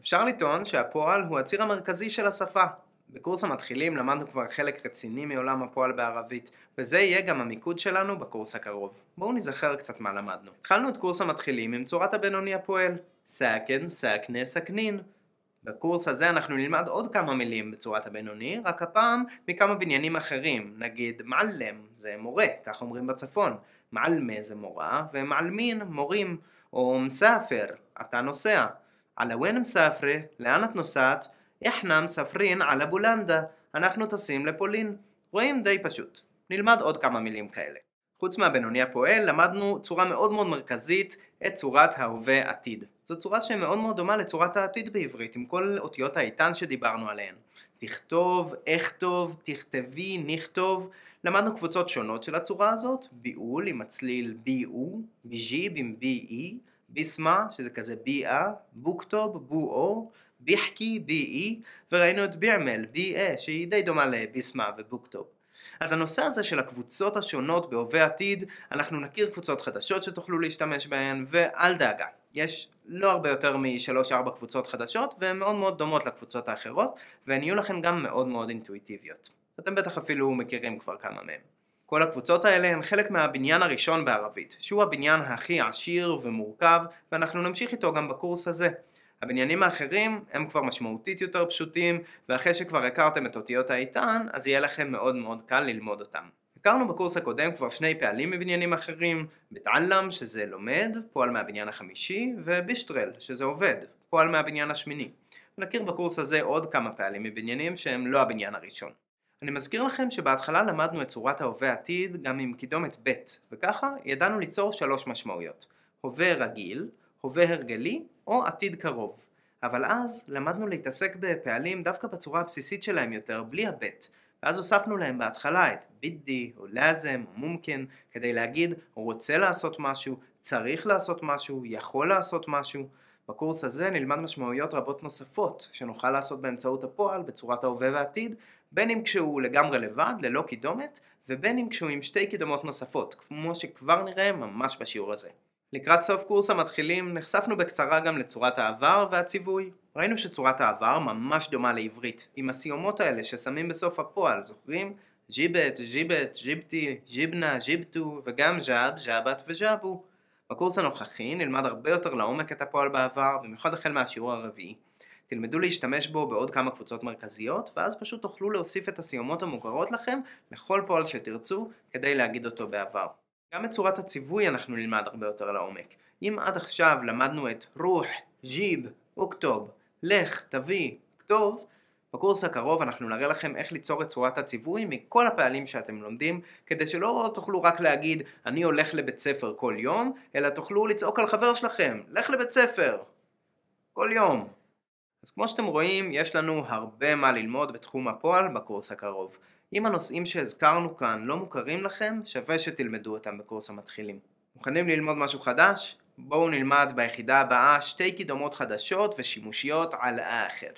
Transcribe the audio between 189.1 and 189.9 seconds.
ספר כל